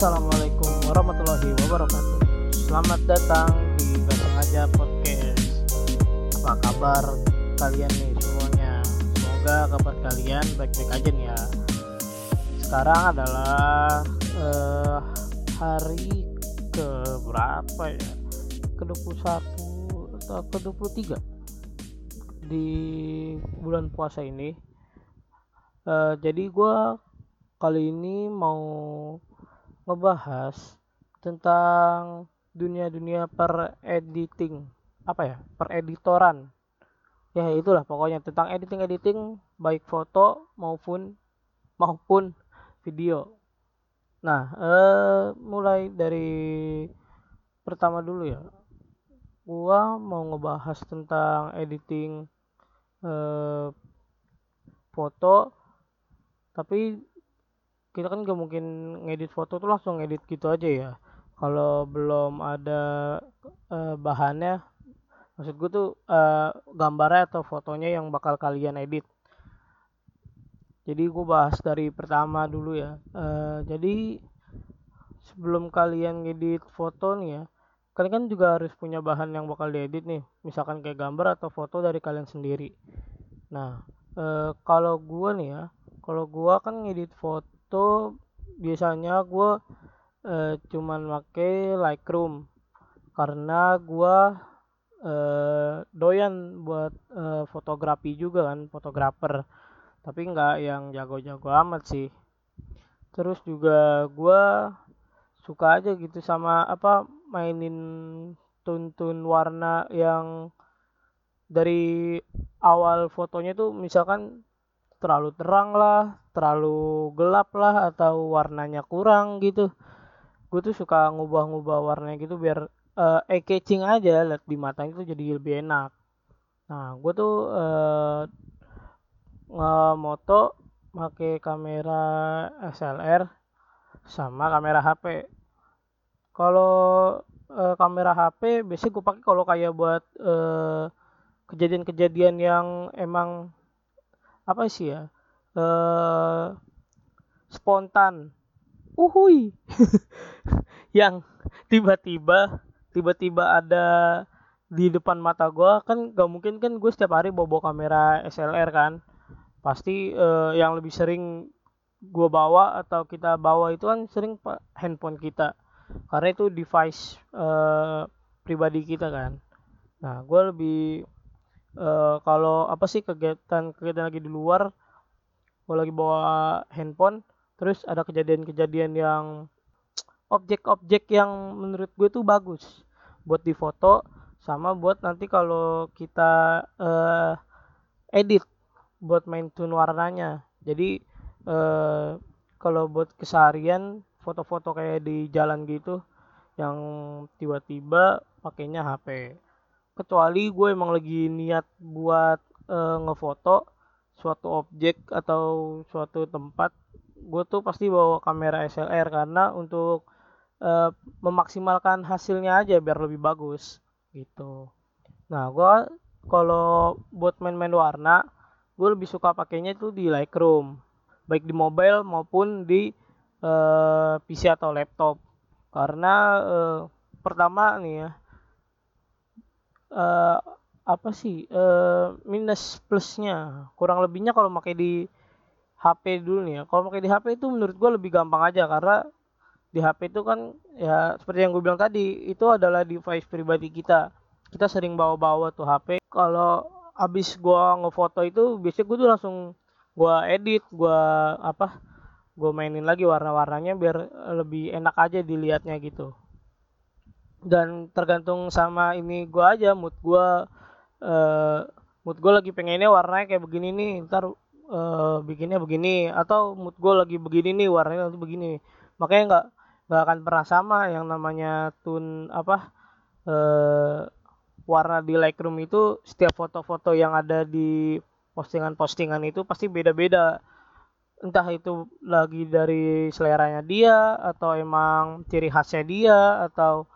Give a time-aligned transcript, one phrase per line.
[0.00, 2.18] Assalamualaikum warahmatullahi wabarakatuh.
[2.56, 5.76] Selamat datang di Batang Aja Podcast.
[6.40, 7.04] Apa kabar
[7.60, 8.80] kalian nih semuanya?
[9.20, 11.40] Semoga kabar kalian baik-baik aja nih ya.
[12.64, 14.98] Sekarang adalah eh,
[15.60, 16.24] hari
[16.72, 16.88] ke
[17.28, 18.10] berapa ya?
[18.80, 20.58] Ke 21 atau ke
[21.12, 22.68] 23 di
[23.60, 24.56] bulan puasa ini.
[25.84, 26.76] Uh, jadi gue
[27.60, 28.64] kali ini mau
[29.84, 30.56] ngebahas
[31.20, 32.26] tentang
[32.56, 34.66] dunia-dunia per editing
[35.06, 35.36] apa ya?
[35.56, 36.50] Per editoran
[37.30, 39.18] ya itulah pokoknya tentang editing editing
[39.54, 41.14] baik foto maupun
[41.78, 42.34] maupun
[42.82, 43.38] video.
[44.26, 46.84] Nah eh, mulai dari
[47.62, 48.42] pertama dulu ya.
[49.46, 52.26] Gua mau ngebahas tentang editing
[53.06, 53.68] eh,
[54.90, 55.36] foto
[56.50, 56.98] tapi
[57.90, 58.64] kita kan gak mungkin
[59.06, 60.90] ngedit foto tuh langsung ngedit gitu aja ya.
[61.40, 62.82] Kalau belum ada
[63.72, 64.60] eh, bahannya
[65.38, 69.02] maksud gue tuh eh, gambarnya atau fotonya yang bakal kalian edit.
[70.84, 73.00] Jadi gue bahas dari pertama dulu ya.
[73.16, 74.20] Eh, jadi
[75.30, 77.44] sebelum kalian ngedit foto nih ya
[78.00, 80.24] kalian kan juga harus punya bahan yang bakal diedit nih.
[80.40, 82.72] Misalkan kayak gambar atau foto dari kalian sendiri.
[83.52, 83.84] Nah
[84.16, 85.62] e, kalau gua nih ya
[86.00, 87.59] kalau gua kan ngedit foto
[88.60, 89.62] biasanya gua
[90.26, 92.44] e, cuman pakai Lightroom
[93.16, 94.36] karena gua
[95.00, 95.14] e,
[95.94, 99.46] doyan buat e, fotografi juga kan fotografer.
[100.00, 102.08] Tapi nggak yang jago-jago amat sih.
[103.14, 104.72] Terus juga gua
[105.44, 107.76] suka aja gitu sama apa mainin
[108.62, 110.52] tuntun warna yang
[111.50, 112.20] dari
[112.62, 114.46] awal fotonya tuh misalkan
[115.00, 119.72] terlalu terang lah, terlalu gelap lah atau warnanya kurang gitu.
[120.52, 122.68] Gue tuh suka ngubah-ngubah warnanya gitu biar
[123.00, 125.90] uh, eye catching aja lihat di mata itu jadi lebih enak.
[126.70, 128.22] Nah, gue tuh uh,
[129.50, 130.54] nge-moto
[130.90, 132.02] pakai kamera
[132.70, 133.26] SLR
[134.06, 135.26] sama kamera HP
[136.34, 136.74] kalau
[137.50, 140.02] uh, kamera HP biasanya gue pakai kalau kayak buat
[141.50, 143.50] kejadian kejadian-kejadian yang emang
[144.50, 145.06] apa sih ya?
[145.54, 146.58] Uh,
[147.46, 148.34] spontan.
[148.98, 149.54] Uhui
[150.98, 151.22] yang
[151.70, 152.60] tiba-tiba
[152.90, 153.86] tiba-tiba ada
[154.66, 158.68] di depan mata gue kan gak mungkin kan gue setiap hari bawa, bawa kamera SLR
[158.74, 158.92] kan.
[159.62, 161.46] Pasti uh, yang lebih sering
[162.00, 164.36] gue bawa atau kita bawa itu kan sering
[164.74, 165.54] handphone kita.
[166.10, 168.06] Karena itu device uh,
[168.42, 169.38] pribadi kita kan.
[170.02, 171.06] Nah gue lebih
[171.76, 174.72] uh, kalau apa sih kegiatan kegiatan lagi di luar?
[175.66, 177.22] Gue lagi bawa handphone
[177.60, 179.24] terus ada kejadian-kejadian yang
[180.32, 182.86] objek-objek yang menurut gue tuh bagus
[183.28, 184.00] buat difoto
[184.40, 187.36] sama buat nanti kalau kita uh,
[188.10, 188.42] edit
[188.98, 190.42] buat main tune warnanya.
[190.64, 191.00] Jadi
[191.44, 192.16] uh,
[192.56, 196.00] kalau buat keseharian foto-foto kayak di jalan gitu
[196.60, 196.76] yang
[197.40, 199.36] tiba-tiba pakainya HP
[200.00, 202.40] kecuali gue emang lagi niat buat
[202.72, 203.68] uh, ngefoto
[204.16, 206.72] suatu objek atau suatu tempat
[207.20, 210.08] gue tuh pasti bawa kamera SLR karena untuk
[210.64, 210.88] uh,
[211.20, 213.84] memaksimalkan hasilnya aja biar lebih bagus
[214.16, 214.72] gitu.
[215.28, 215.74] Nah gue
[216.32, 218.24] kalau buat main-main warna
[218.80, 220.80] gue lebih suka pakainya itu di Lightroom
[221.28, 222.90] baik di mobile maupun di
[223.44, 225.22] uh, eh, PC atau laptop.
[225.70, 226.78] Karena uh,
[227.22, 228.10] pertama nih ya
[229.94, 230.38] uh,
[230.86, 233.70] apa sih uh, minus plusnya.
[233.78, 234.92] Kurang lebihnya kalau pakai di
[235.80, 236.62] HP dulu nih ya.
[236.66, 239.06] Kalau pakai di HP itu menurut gue lebih gampang aja karena
[239.70, 244.10] di HP itu kan ya seperti yang gue bilang tadi itu adalah device pribadi kita.
[244.50, 246.66] Kita sering bawa-bawa tuh HP kalau
[246.98, 249.36] abis gue ngefoto itu biasanya gue tuh langsung
[249.94, 251.00] gue edit gue
[251.40, 251.80] apa
[252.36, 253.96] gue mainin lagi warna-warnanya biar
[254.36, 256.12] lebih enak aja dilihatnya gitu
[257.40, 260.26] dan tergantung sama ini gue aja mood gue
[261.04, 261.60] uh,
[262.04, 264.28] mood gue lagi pengennya warnanya kayak begini nih ntar
[264.70, 268.50] uh, bikinnya begini atau mood gue lagi begini nih warnanya nanti begini.
[269.02, 269.44] Makanya nggak
[269.90, 272.70] nggak akan pernah sama yang namanya tune apa
[273.26, 274.06] uh,
[274.64, 277.98] warna di Lightroom itu setiap foto-foto yang ada di
[278.38, 280.38] postingan-postingan itu pasti beda-beda.
[281.20, 286.88] Entah itu lagi dari seleranya dia atau emang ciri khasnya dia atau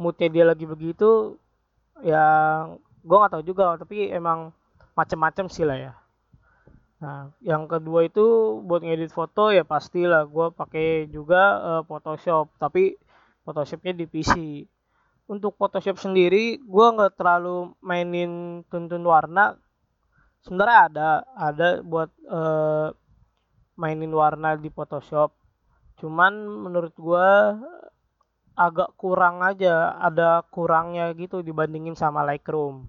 [0.00, 1.36] moodnya dia lagi begitu
[2.04, 2.24] ya
[3.02, 4.54] gue nggak tahu juga tapi emang
[4.96, 5.92] macam-macam sih lah ya
[7.02, 8.22] Nah, yang kedua itu
[8.62, 12.94] buat ngedit foto ya pastilah gue pakai juga uh, Photoshop, tapi
[13.42, 14.62] Photoshopnya di PC.
[15.26, 19.58] Untuk Photoshop sendiri, gue nggak terlalu mainin tuntun warna.
[20.46, 22.94] Sebenarnya ada, ada buat uh,
[23.74, 25.34] mainin warna di Photoshop.
[25.98, 27.30] Cuman menurut gue
[28.52, 32.88] agak kurang aja, ada kurangnya gitu dibandingin sama Lightroom.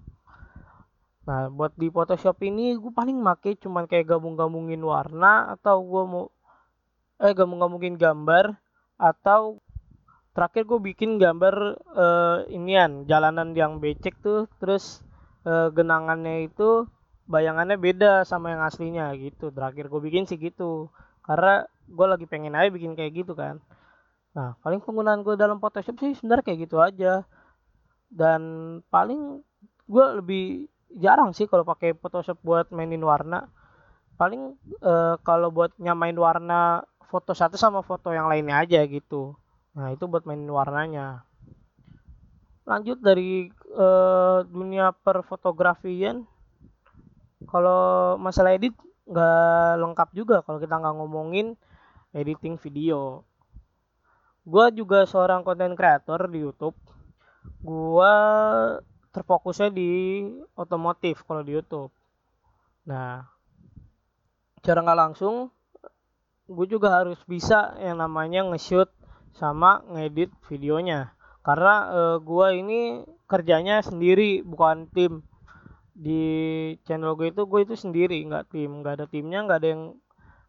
[1.24, 6.24] Nah, buat di Photoshop ini gue paling make cuman kayak gabung-gabungin warna atau gue mau
[7.16, 8.60] eh gabung-gabungin gambar
[9.00, 9.56] atau
[10.36, 15.00] terakhir gue bikin gambar uh, inian jalanan yang becek tuh terus
[15.48, 16.84] uh, genangannya itu
[17.24, 19.48] bayangannya beda sama yang aslinya gitu.
[19.48, 20.92] Terakhir gue bikin sih gitu.
[21.24, 23.64] Karena gue lagi pengen aja bikin kayak gitu kan
[24.34, 27.22] nah paling penggunaan gue dalam Photoshop sih sebenarnya kayak gitu aja.
[28.10, 28.42] Dan
[28.90, 29.42] paling
[29.86, 30.44] gue lebih
[30.94, 33.46] jarang sih kalau pakai Photoshop buat mainin warna.
[34.14, 39.38] Paling uh, kalau buat nyamain warna foto satu sama foto yang lainnya aja gitu.
[39.74, 41.26] Nah itu buat mainin warnanya.
[42.66, 46.26] Lanjut dari uh, dunia perfotografian.
[47.44, 51.60] Kalau masalah edit nggak lengkap juga kalau kita nggak ngomongin
[52.16, 53.20] editing video
[54.44, 56.76] gue juga seorang konten creator di YouTube
[57.64, 58.14] gue
[59.14, 60.20] terfokusnya di
[60.58, 61.92] otomotif kalau di YouTube.
[62.90, 63.24] Nah,
[64.60, 65.54] cara nggak langsung,
[66.50, 68.90] gue juga harus bisa yang namanya nge-shoot
[69.32, 71.14] sama ngedit videonya.
[71.46, 72.80] Karena e, gue ini
[73.30, 75.22] kerjanya sendiri, bukan tim.
[75.94, 76.24] Di
[76.82, 79.82] channel gue itu gue itu sendiri, nggak tim, nggak ada timnya, nggak ada yang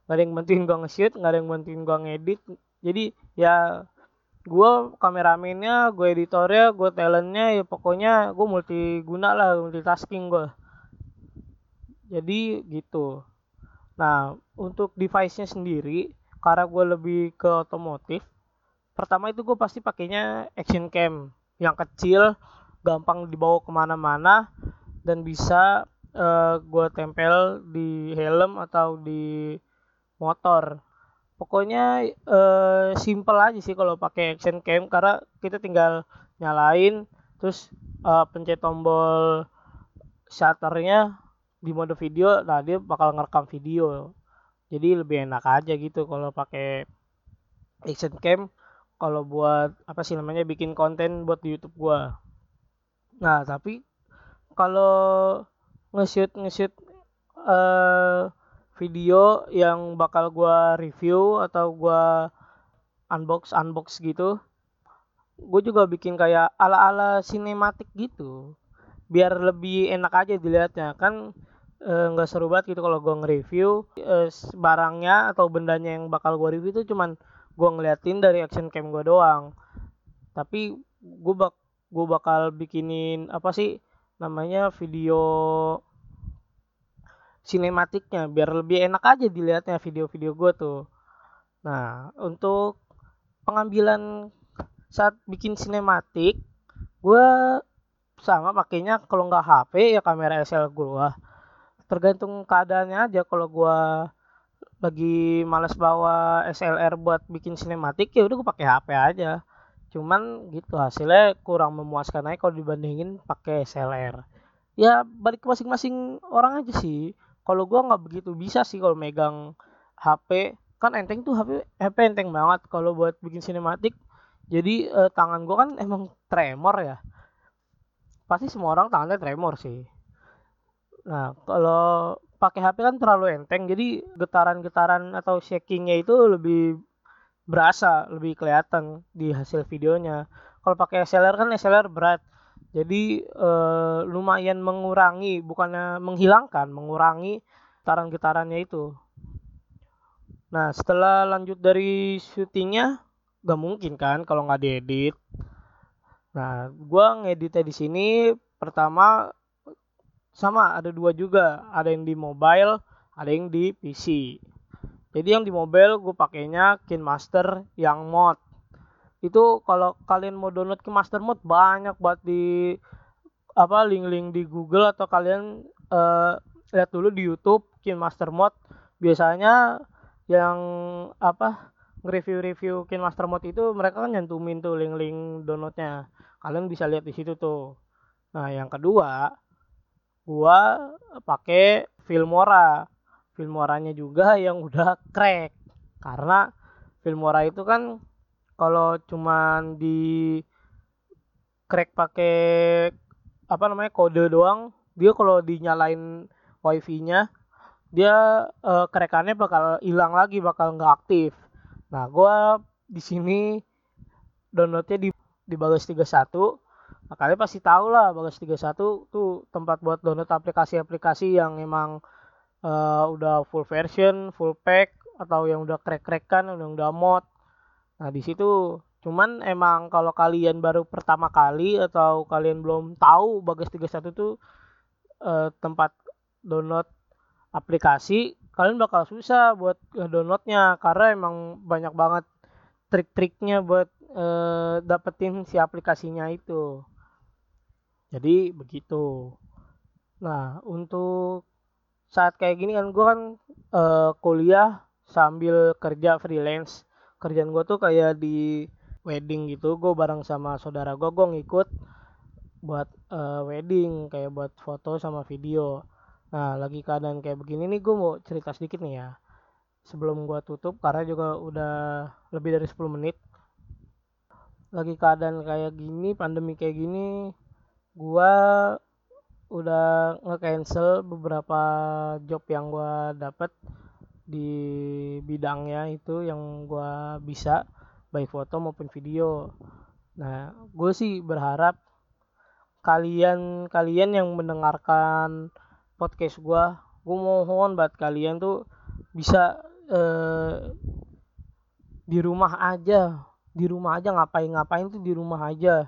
[0.06, 2.42] nggak ada yang bantuin gue nge-shoot, nggak ada yang bantuin gue ngedit.
[2.86, 3.82] Jadi ya
[4.46, 4.72] gue
[5.02, 10.46] kameramennya gue editornya gue talentnya ya pokoknya gue multiguna lah multitasking gue
[12.14, 13.26] jadi gitu.
[13.98, 16.14] Nah untuk device nya sendiri
[16.46, 18.22] karena gue lebih ke otomotif
[18.94, 21.34] pertama itu gue pasti pakainya action cam.
[21.58, 22.22] Yang kecil
[22.86, 24.54] gampang dibawa ke mana-mana
[25.02, 29.58] dan bisa uh, eh, gue tempel di helm atau di
[30.22, 30.80] motor
[31.36, 36.08] pokoknya uh, simple aja sih kalau pakai action cam karena kita tinggal
[36.40, 37.08] nyalain
[37.40, 37.72] terus
[38.08, 39.44] uh, pencet tombol
[40.32, 41.20] shutternya
[41.60, 44.16] di mode video nah dia bakal ngerekam video.
[44.72, 46.90] Jadi lebih enak aja gitu kalau pakai
[47.86, 48.40] action cam
[48.96, 52.18] kalau buat apa sih namanya bikin konten buat di YouTube gua.
[53.20, 53.84] Nah tapi
[54.56, 55.44] kalau
[55.92, 56.72] nge-shoot nge-shoot
[57.44, 58.31] uh,
[58.75, 62.30] video yang bakal gua review atau gua
[63.12, 64.39] unbox unbox gitu
[65.36, 68.56] gue juga bikin kayak ala-ala sinematik gitu
[69.12, 70.95] biar lebih enak aja dilihatnya.
[70.98, 71.36] Kan
[71.83, 76.39] eh, nggak e, seru banget gitu kalau gue nge-review e, barangnya atau bendanya yang bakal
[76.39, 77.19] gue review itu cuman
[77.56, 79.54] gue ngeliatin dari action cam gue doang.
[80.33, 80.74] Tapi
[81.04, 81.54] gue bak
[81.94, 83.78] gue bakal bikinin apa sih
[84.18, 85.21] namanya video
[87.45, 90.80] sinematiknya biar lebih enak aja dilihatnya video-video gue tuh.
[91.62, 92.81] Nah untuk
[93.45, 94.33] pengambilan
[94.89, 96.42] saat bikin sinematik
[97.06, 97.25] gue
[98.18, 101.07] sama pakainya kalau nggak HP ya kamera SL gue
[101.85, 103.78] tergantung keadaannya aja kalau gue
[104.81, 109.31] lagi males bawa SLR buat bikin sinematik ya udah gue pakai HP aja.
[109.94, 114.25] Cuman gitu hasilnya kurang memuaskan aja kalau dibandingin pakai SLR
[114.75, 119.54] ya balik ke masing-masing orang aja sih kalau gue nggak begitu bisa sih kalau megang
[120.02, 122.66] HP kan enteng tuh HP HP enteng banget.
[122.68, 123.94] Kalau buat bikin sinematik
[124.49, 126.97] jadi eh, tangan gue kan emang tremor ya.
[128.25, 129.85] Pasti semua orang tangannya tremor sih.
[131.06, 136.81] Nah kalau pakai HP kan terlalu enteng jadi getaran-getaran atau shakingnya itu lebih
[137.45, 140.25] berasa lebih kelihatan di hasil videonya.
[140.66, 142.25] Kalau pakai SLR kan SLR berat
[142.76, 147.40] jadi uh, lumayan mengurangi bukannya menghilangkan mengurangi
[147.82, 148.92] getaran-getarannya itu.
[150.52, 153.00] Nah setelah lanjut dari syutingnya
[153.48, 155.16] gak mungkin kan kalau nggak diedit.
[156.36, 158.08] Nah gue ngeditnya di sini
[158.60, 159.32] pertama
[160.36, 161.64] sama ada dua juga.
[161.72, 162.84] Ada yang di mobile
[163.16, 164.36] ada yang di PC
[165.16, 168.36] jadi yang di mobile gue pakainya KineMaster yang mod
[169.28, 172.76] itu kalau kalian mau download ke master mode banyak buat di
[173.56, 176.36] apa link-link di Google atau kalian uh,
[176.76, 178.60] lihat dulu di YouTube Kin Master Mode.
[179.00, 179.80] Biasanya
[180.28, 180.60] yang
[181.24, 181.72] apa
[182.04, 186.12] nge-review-review Kin Master Mode itu mereka kan nyantumin tuh link-link downloadnya.
[186.44, 187.80] Kalian bisa lihat di situ tuh.
[188.36, 189.32] Nah yang kedua
[190.28, 190.92] gua
[191.24, 192.84] pakai Filmora.
[193.36, 195.56] Filmoranya juga yang udah crack.
[196.04, 196.52] Karena
[197.00, 198.04] Filmora itu kan
[198.56, 200.40] kalau cuman di
[201.68, 202.35] crack pakai
[203.45, 206.26] apa namanya kode doang dia kalau dinyalain
[206.64, 207.30] wifi-nya
[207.94, 211.31] dia uh, kerekannya bakal hilang lagi bakal nggak aktif.
[211.92, 212.35] Nah gue
[212.92, 213.40] di sini
[214.52, 215.09] downloadnya di
[215.45, 216.06] di Bagas 31
[217.06, 222.02] nah kalian pasti tahu lah Bagas 31 tuh tempat buat download aplikasi-aplikasi yang emang
[222.66, 227.21] uh, udah full version full pack atau yang udah crack-crackan udah udah mod
[227.95, 233.69] nah di situ cuman emang kalau kalian baru pertama kali atau kalian belum tahu Bagas
[233.69, 234.42] 31 tuh
[235.21, 235.94] uh, tempat
[236.42, 236.90] download
[237.54, 242.25] aplikasi kalian bakal susah buat downloadnya karena emang banyak banget
[242.87, 246.80] trik-triknya buat uh, dapetin si aplikasinya itu.
[248.16, 249.35] Jadi begitu.
[250.23, 251.44] Nah untuk
[252.07, 253.19] saat kayak gini kan gue kan
[253.75, 256.84] uh, kuliah sambil kerja freelance
[257.26, 258.70] kerjaan gue tuh kayak di
[259.02, 259.82] wedding gitu.
[259.82, 261.68] Gue bareng sama saudara gue gue ngikut
[262.62, 265.82] buat uh, wedding kayak buat foto sama video.
[266.30, 269.10] Nah lagi keadaan kayak begini nih gue mau cerita sedikit nih ya.
[269.90, 271.74] Sebelum gue tutup karena juga udah
[272.30, 273.18] lebih dari 10 menit.
[274.70, 277.34] Lagi keadaan kayak gini pandemi kayak gini
[277.96, 278.34] gue
[279.46, 281.62] udah nge-cancel beberapa
[282.28, 282.92] job yang gue
[283.22, 283.54] dapet
[284.26, 284.50] di
[285.22, 287.70] bidangnya itu yang gue bisa
[288.10, 289.54] baik foto maupun video.
[290.18, 291.78] Nah gue sih berharap
[292.82, 295.50] kalian kalian yang mendengarkan
[295.98, 296.64] podcast gue
[297.06, 298.66] gue mohon buat kalian tuh
[299.14, 299.62] bisa
[299.94, 300.74] eh,
[302.10, 303.22] di rumah aja.
[303.56, 305.86] Di rumah aja ngapain ngapain tuh di rumah aja.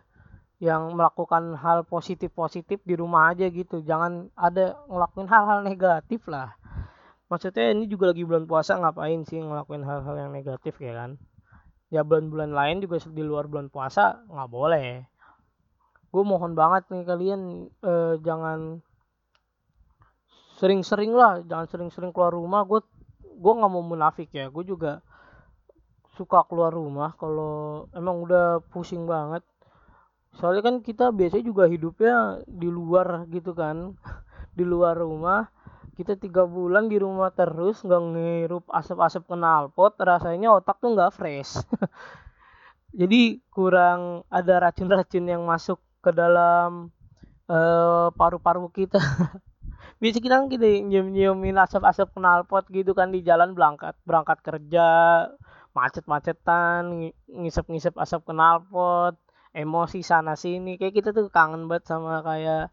[0.62, 3.82] Yang melakukan hal positif positif di rumah aja gitu.
[3.82, 6.54] Jangan ada ngelakuin hal-hal negatif lah
[7.28, 11.20] maksudnya ini juga lagi bulan puasa ngapain sih ngelakuin hal-hal yang negatif ya kan?
[11.92, 15.04] Ya bulan-bulan lain juga di luar bulan puasa nggak boleh.
[16.12, 17.42] Gue mohon banget nih kalian
[17.84, 18.80] eh, jangan
[20.58, 22.64] sering-sering lah jangan sering-sering keluar rumah.
[22.64, 22.84] Gue
[23.22, 24.48] gue nggak mau munafik ya.
[24.48, 25.04] Gue juga
[26.16, 29.44] suka keluar rumah kalau emang udah pusing banget.
[30.40, 33.96] Soalnya kan kita biasanya juga hidupnya di luar gitu kan.
[34.58, 35.54] Di luar rumah
[35.98, 41.58] kita tiga bulan di rumah terus nggak ngirup asap-asap knalpot rasanya otak tuh nggak fresh.
[43.00, 46.94] Jadi kurang ada racun-racun yang masuk ke dalam
[47.50, 49.02] uh, paru-paru kita.
[50.02, 54.90] Biasa kita kan kita nyium-nyiumin asap-asap knalpot gitu kan di jalan berangkat berangkat kerja
[55.74, 59.18] macet-macetan ngisep-ngisep asap knalpot
[59.58, 62.70] emosi sana sini kayak kita tuh kangen banget sama kayak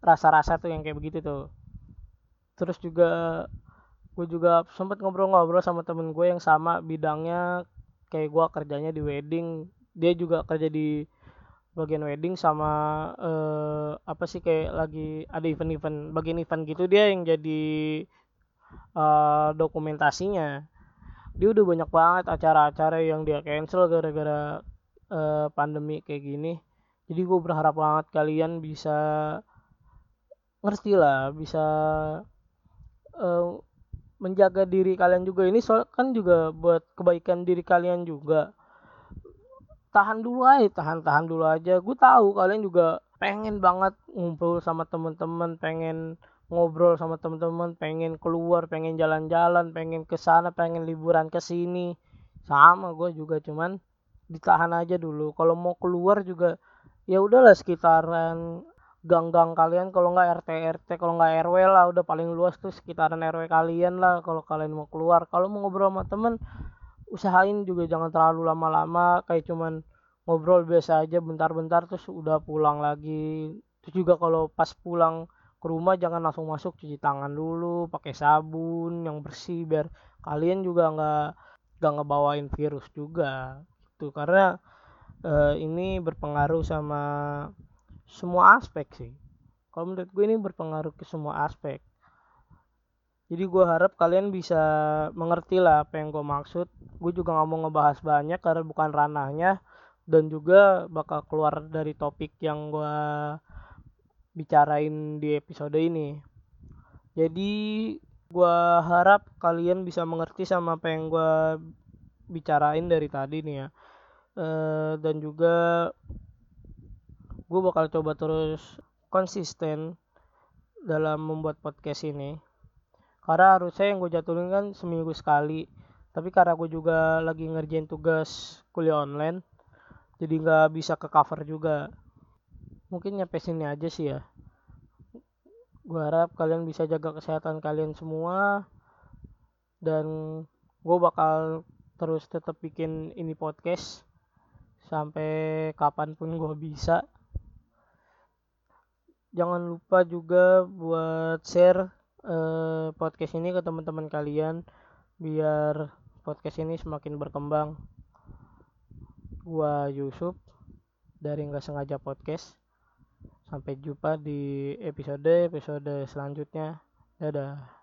[0.00, 1.52] rasa-rasa tuh yang kayak begitu tuh
[2.62, 3.10] terus juga
[4.14, 7.66] gue juga sempat ngobrol-ngobrol sama temen gue yang sama bidangnya
[8.06, 9.66] kayak gue kerjanya di wedding.
[9.98, 11.02] Dia juga kerja di
[11.74, 12.70] bagian wedding sama
[13.18, 17.64] eh, apa sih kayak lagi ada event-event bagian event gitu dia yang jadi
[18.94, 20.62] eh, dokumentasinya.
[21.34, 24.62] Dia udah banyak banget acara-acara yang dia cancel gara-gara
[25.10, 26.52] eh, pandemi kayak gini.
[27.10, 28.98] Jadi gue berharap banget kalian bisa
[30.62, 31.64] ngerti lah bisa
[33.18, 33.58] uh,
[34.22, 35.42] menjaga diri kalian juga.
[35.50, 38.54] Ini soal kan juga buat kebaikan diri kalian juga.
[39.92, 41.82] Tahan dulu aja tahan tahan dulu aja.
[41.82, 46.16] Gue tahu kalian juga pengen banget ngumpul sama temen-temen pengen
[46.52, 51.98] ngobrol sama temen-temen pengen keluar pengen jalan-jalan pengen ke sana pengen liburan ke sini.
[52.48, 53.76] Sama gue juga cuman
[54.32, 55.36] ditahan aja dulu.
[55.36, 56.56] Kalau mau keluar juga
[57.04, 58.64] ya udahlah sekitaran
[59.02, 63.18] gang-gang kalian kalau nggak RT RT kalau nggak RW lah udah paling luas tuh sekitaran
[63.18, 65.26] RW kalian lah kalau kalian mau keluar.
[65.26, 66.38] Kalau mau ngobrol sama temen
[67.10, 69.82] usahain juga jangan terlalu lama-lama kayak cuman
[70.24, 73.50] ngobrol biasa aja bentar-bentar terus udah pulang lagi.
[73.82, 75.26] Terus juga kalau pas pulang
[75.58, 79.90] ke rumah jangan langsung masuk cuci tangan dulu pakai sabun yang bersih biar
[80.22, 81.28] kalian juga nggak
[81.82, 83.58] nggak ngebawain virus juga
[83.98, 84.14] gitu.
[84.14, 84.54] Karena
[85.26, 87.02] uh, ini berpengaruh sama
[88.12, 89.12] semua aspek sih.
[89.72, 91.80] Kalau menurut gue ini berpengaruh ke semua aspek.
[93.32, 94.60] Jadi gue harap kalian bisa
[95.16, 96.68] mengerti lah apa yang gue maksud.
[97.00, 99.64] Gue juga nggak mau ngebahas banyak karena bukan ranahnya.
[100.04, 102.96] Dan juga bakal keluar dari topik yang gue
[104.36, 106.20] bicarain di episode ini.
[107.16, 107.52] Jadi
[108.32, 111.32] gue harap kalian bisa mengerti sama apa yang gue
[112.28, 113.68] bicarain dari tadi nih ya.
[114.32, 114.46] E,
[115.00, 115.88] dan juga
[117.52, 118.80] gue bakal coba terus
[119.12, 120.00] konsisten
[120.88, 122.40] dalam membuat podcast ini.
[123.20, 125.68] Karena harusnya yang gue jadulin kan seminggu sekali.
[126.16, 129.44] Tapi karena gue juga lagi ngerjain tugas kuliah online
[130.22, 131.90] jadi nggak bisa ke cover juga.
[132.94, 134.22] Mungkin nyampe sini aja sih ya.
[135.82, 138.70] Gue harap kalian bisa jaga kesehatan kalian semua.
[139.82, 140.06] Dan
[140.86, 141.66] gue bakal
[141.98, 144.06] terus tetap bikin ini podcast
[144.86, 147.02] sampai kapan pun gue bisa
[149.32, 151.88] jangan lupa juga buat share
[152.24, 154.62] eh, podcast ini ke teman-teman kalian
[155.16, 155.88] biar
[156.22, 157.74] podcast ini semakin berkembang.
[159.42, 160.38] Gua Yusuf
[161.18, 162.54] dari nggak sengaja podcast.
[163.50, 166.80] Sampai jumpa di episode episode selanjutnya.
[167.20, 167.81] Dadah